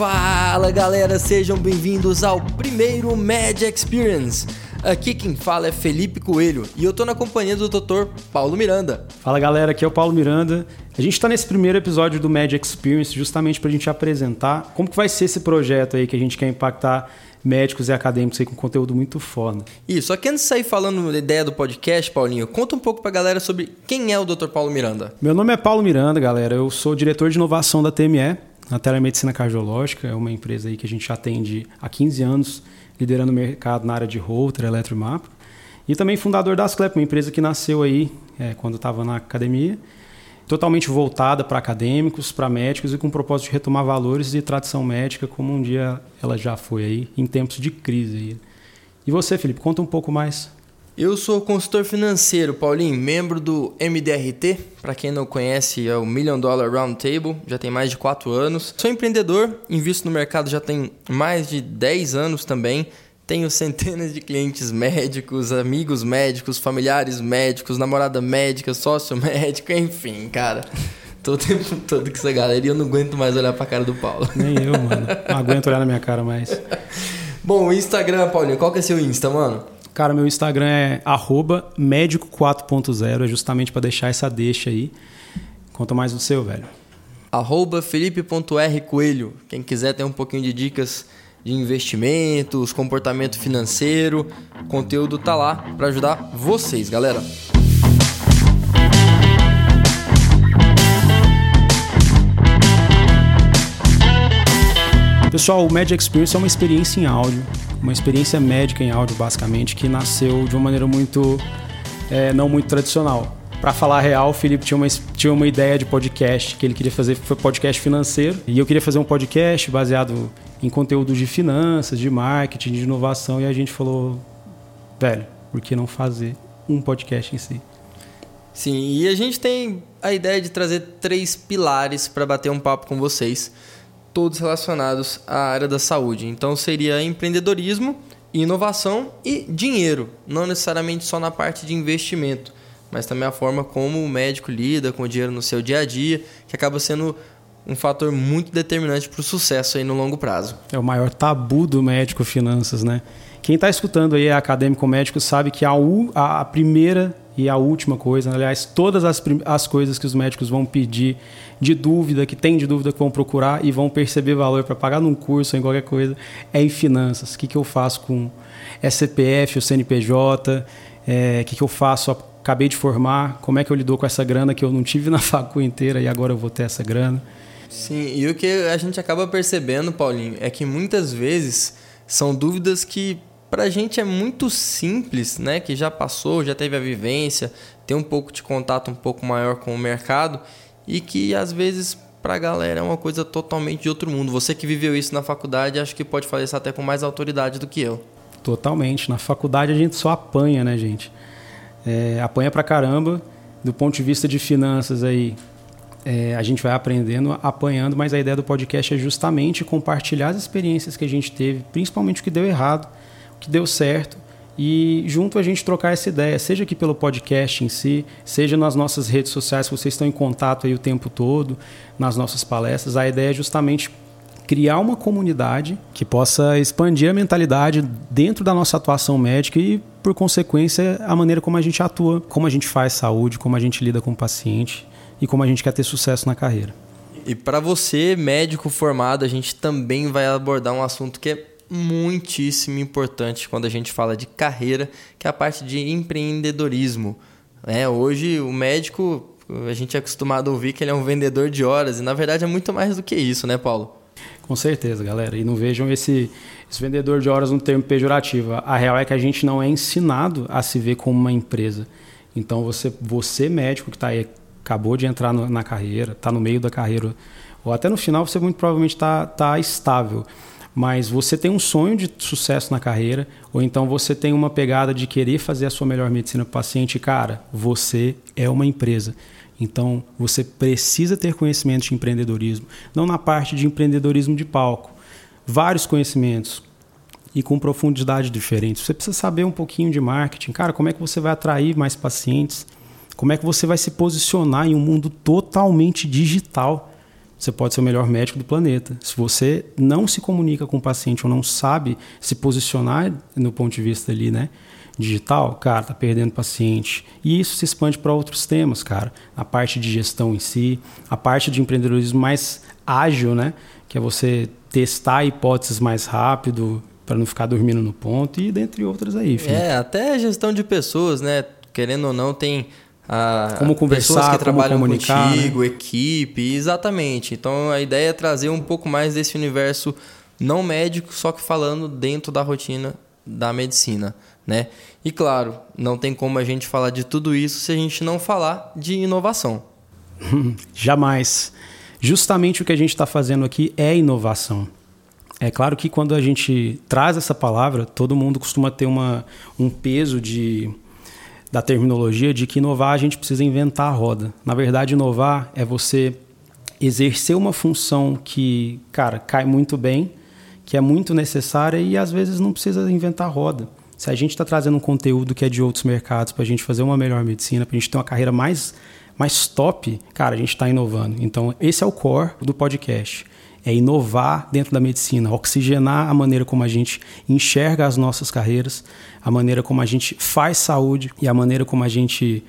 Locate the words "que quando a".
345.76-346.20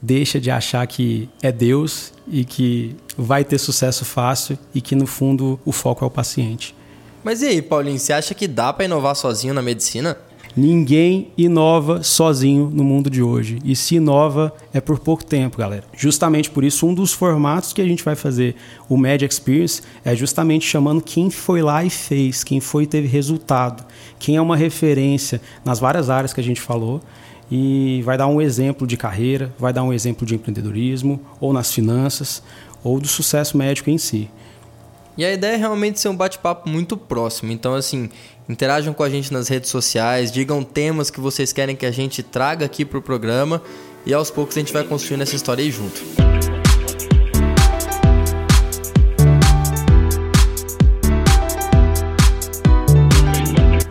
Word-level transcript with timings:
deixa 0.00 0.40
de 0.40 0.50
achar 0.50 0.84
que 0.86 1.28
é 1.40 1.52
Deus 1.52 2.12
e 2.26 2.44
que 2.44 2.96
vai 3.16 3.44
ter 3.44 3.58
sucesso 3.58 4.04
fácil 4.04 4.58
e 4.74 4.80
que 4.80 4.96
no 4.96 5.06
fundo 5.06 5.60
o 5.64 5.72
foco 5.72 6.04
é 6.04 6.06
o 6.06 6.10
paciente. 6.10 6.74
Mas 7.22 7.40
e 7.40 7.46
aí, 7.46 7.62
Paulinho, 7.62 7.98
você 7.98 8.12
acha 8.12 8.34
que 8.34 8.48
dá 8.48 8.72
para 8.72 8.84
inovar 8.84 9.14
sozinho 9.14 9.54
na 9.54 9.62
medicina? 9.62 10.18
Ninguém 10.54 11.28
inova 11.36 12.02
sozinho 12.02 12.70
no 12.70 12.84
mundo 12.84 13.08
de 13.08 13.22
hoje. 13.22 13.58
E 13.64 13.74
se 13.74 13.94
inova 13.94 14.54
é 14.72 14.82
por 14.82 14.98
pouco 14.98 15.24
tempo, 15.24 15.56
galera. 15.56 15.84
Justamente 15.96 16.50
por 16.50 16.62
isso, 16.62 16.86
um 16.86 16.92
dos 16.92 17.12
formatos 17.12 17.72
que 17.72 17.80
a 17.80 17.86
gente 17.86 18.04
vai 18.04 18.14
fazer 18.14 18.54
o 18.86 18.98
Media 18.98 19.26
Experience 19.26 19.80
é 20.04 20.14
justamente 20.14 20.66
chamando 20.66 21.00
quem 21.00 21.30
foi 21.30 21.62
lá 21.62 21.82
e 21.82 21.88
fez, 21.88 22.44
quem 22.44 22.60
foi 22.60 22.82
e 22.82 22.86
teve 22.86 23.08
resultado, 23.08 23.82
quem 24.18 24.36
é 24.36 24.40
uma 24.42 24.56
referência 24.56 25.40
nas 25.64 25.80
várias 25.80 26.10
áreas 26.10 26.34
que 26.34 26.40
a 26.40 26.44
gente 26.44 26.60
falou. 26.60 27.00
E 27.50 28.02
vai 28.04 28.18
dar 28.18 28.26
um 28.26 28.40
exemplo 28.40 28.86
de 28.86 28.96
carreira, 28.96 29.52
vai 29.58 29.72
dar 29.72 29.82
um 29.82 29.92
exemplo 29.92 30.26
de 30.26 30.34
empreendedorismo, 30.34 31.20
ou 31.40 31.52
nas 31.52 31.72
finanças, 31.72 32.42
ou 32.84 33.00
do 33.00 33.08
sucesso 33.08 33.56
médico 33.56 33.90
em 33.90 33.98
si. 33.98 34.28
E 35.16 35.24
a 35.26 35.32
ideia 35.32 35.54
é 35.54 35.56
realmente 35.56 36.00
ser 36.00 36.08
um 36.08 36.16
bate-papo 36.16 36.68
muito 36.68 36.96
próximo. 36.96 37.52
Então, 37.52 37.74
assim, 37.74 38.08
interajam 38.48 38.94
com 38.94 39.02
a 39.02 39.10
gente 39.10 39.30
nas 39.32 39.46
redes 39.46 39.68
sociais, 39.68 40.32
digam 40.32 40.62
temas 40.62 41.10
que 41.10 41.20
vocês 41.20 41.52
querem 41.52 41.76
que 41.76 41.84
a 41.84 41.90
gente 41.90 42.22
traga 42.22 42.64
aqui 42.64 42.84
para 42.84 42.98
o 42.98 43.02
programa 43.02 43.62
e 44.06 44.14
aos 44.14 44.30
poucos 44.30 44.56
a 44.56 44.60
gente 44.60 44.72
vai 44.72 44.84
construindo 44.84 45.20
essa 45.20 45.36
história 45.36 45.62
aí 45.62 45.70
junto. 45.70 46.00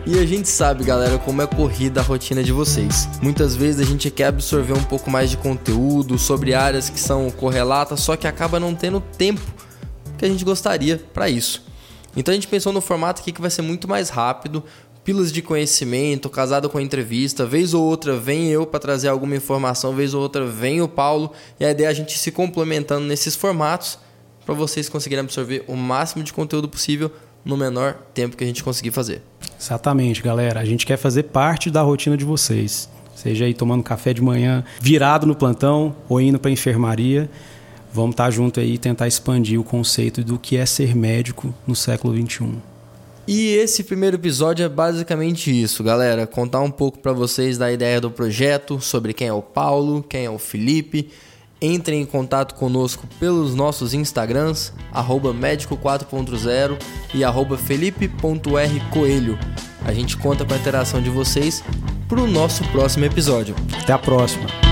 E 0.04 0.18
a 0.18 0.26
gente 0.26 0.48
sabe, 0.48 0.84
galera, 0.84 1.18
como 1.18 1.40
é 1.40 1.46
corrida 1.46 2.00
a 2.00 2.02
rotina 2.02 2.42
de 2.42 2.52
vocês. 2.52 3.08
Muitas 3.22 3.54
vezes 3.54 3.80
a 3.80 3.88
gente 3.88 4.10
quer 4.10 4.26
absorver 4.26 4.72
um 4.72 4.82
pouco 4.82 5.08
mais 5.08 5.30
de 5.30 5.36
conteúdo 5.36 6.18
sobre 6.18 6.52
áreas 6.52 6.90
que 6.90 6.98
são 6.98 7.30
correlatas, 7.30 8.00
só 8.00 8.16
que 8.16 8.26
acaba 8.26 8.58
não 8.58 8.74
tendo 8.74 9.00
tempo 9.00 9.61
que 10.22 10.26
a 10.26 10.28
gente 10.28 10.44
gostaria 10.44 11.02
para 11.12 11.28
isso. 11.28 11.64
Então 12.16 12.30
a 12.30 12.34
gente 12.34 12.46
pensou 12.46 12.72
no 12.72 12.80
formato 12.80 13.20
aqui 13.20 13.32
que 13.32 13.40
vai 13.40 13.50
ser 13.50 13.62
muito 13.62 13.88
mais 13.88 14.08
rápido, 14.08 14.62
pilas 15.02 15.32
de 15.32 15.42
conhecimento, 15.42 16.30
casado 16.30 16.70
com 16.70 16.78
entrevista, 16.78 17.44
vez 17.44 17.74
ou 17.74 17.82
outra 17.82 18.16
vem 18.16 18.48
eu 18.48 18.64
para 18.64 18.78
trazer 18.78 19.08
alguma 19.08 19.34
informação, 19.34 19.92
vez 19.94 20.14
ou 20.14 20.22
outra 20.22 20.46
vem 20.46 20.80
o 20.80 20.86
Paulo, 20.86 21.32
e 21.58 21.64
a 21.64 21.70
ideia 21.72 21.88
é 21.88 21.90
a 21.90 21.92
gente 21.92 22.16
se 22.16 22.30
complementando 22.30 23.04
nesses 23.04 23.34
formatos 23.34 23.98
para 24.46 24.54
vocês 24.54 24.88
conseguirem 24.88 25.24
absorver 25.24 25.64
o 25.66 25.74
máximo 25.74 26.22
de 26.22 26.32
conteúdo 26.32 26.68
possível 26.68 27.10
no 27.44 27.56
menor 27.56 27.94
tempo 28.14 28.36
que 28.36 28.44
a 28.44 28.46
gente 28.46 28.62
conseguir 28.62 28.92
fazer. 28.92 29.22
Exatamente, 29.60 30.22
galera. 30.22 30.60
A 30.60 30.64
gente 30.64 30.86
quer 30.86 30.96
fazer 30.96 31.24
parte 31.24 31.68
da 31.68 31.82
rotina 31.82 32.16
de 32.16 32.24
vocês. 32.24 32.88
Seja 33.16 33.44
aí 33.44 33.54
tomando 33.54 33.82
café 33.82 34.14
de 34.14 34.22
manhã, 34.22 34.64
virado 34.80 35.26
no 35.26 35.34
plantão 35.34 35.96
ou 36.08 36.20
indo 36.20 36.38
para 36.38 36.48
a 36.48 36.52
enfermaria 36.52 37.28
vamos 37.92 38.12
estar 38.12 38.30
junto 38.30 38.60
aí 38.60 38.74
e 38.74 38.78
tentar 38.78 39.06
expandir 39.06 39.60
o 39.60 39.64
conceito 39.64 40.24
do 40.24 40.38
que 40.38 40.56
é 40.56 40.66
ser 40.66 40.96
médico 40.96 41.54
no 41.66 41.76
século 41.76 42.14
21. 42.14 42.72
E 43.26 43.54
esse 43.54 43.84
primeiro 43.84 44.16
episódio 44.16 44.64
é 44.64 44.68
basicamente 44.68 45.50
isso, 45.50 45.84
galera. 45.84 46.26
Contar 46.26 46.60
um 46.60 46.70
pouco 46.70 46.98
para 46.98 47.12
vocês 47.12 47.56
da 47.56 47.70
ideia 47.70 48.00
do 48.00 48.10
projeto, 48.10 48.80
sobre 48.80 49.12
quem 49.12 49.28
é 49.28 49.32
o 49.32 49.42
Paulo, 49.42 50.02
quem 50.02 50.24
é 50.24 50.30
o 50.30 50.38
Felipe. 50.38 51.08
Entrem 51.60 52.02
em 52.02 52.06
contato 52.06 52.56
conosco 52.56 53.06
pelos 53.20 53.54
nossos 53.54 53.94
Instagrams, 53.94 54.72
médico4.0 54.92 56.76
e 57.14 57.56
felipe.rcoelho. 57.56 59.38
A 59.84 59.92
gente 59.92 60.16
conta 60.16 60.44
com 60.44 60.54
a 60.54 60.56
interação 60.56 61.00
de 61.00 61.10
vocês 61.10 61.62
para 62.08 62.20
o 62.20 62.26
nosso 62.26 62.64
próximo 62.70 63.04
episódio. 63.04 63.54
Até 63.80 63.92
a 63.92 63.98
próxima! 63.98 64.71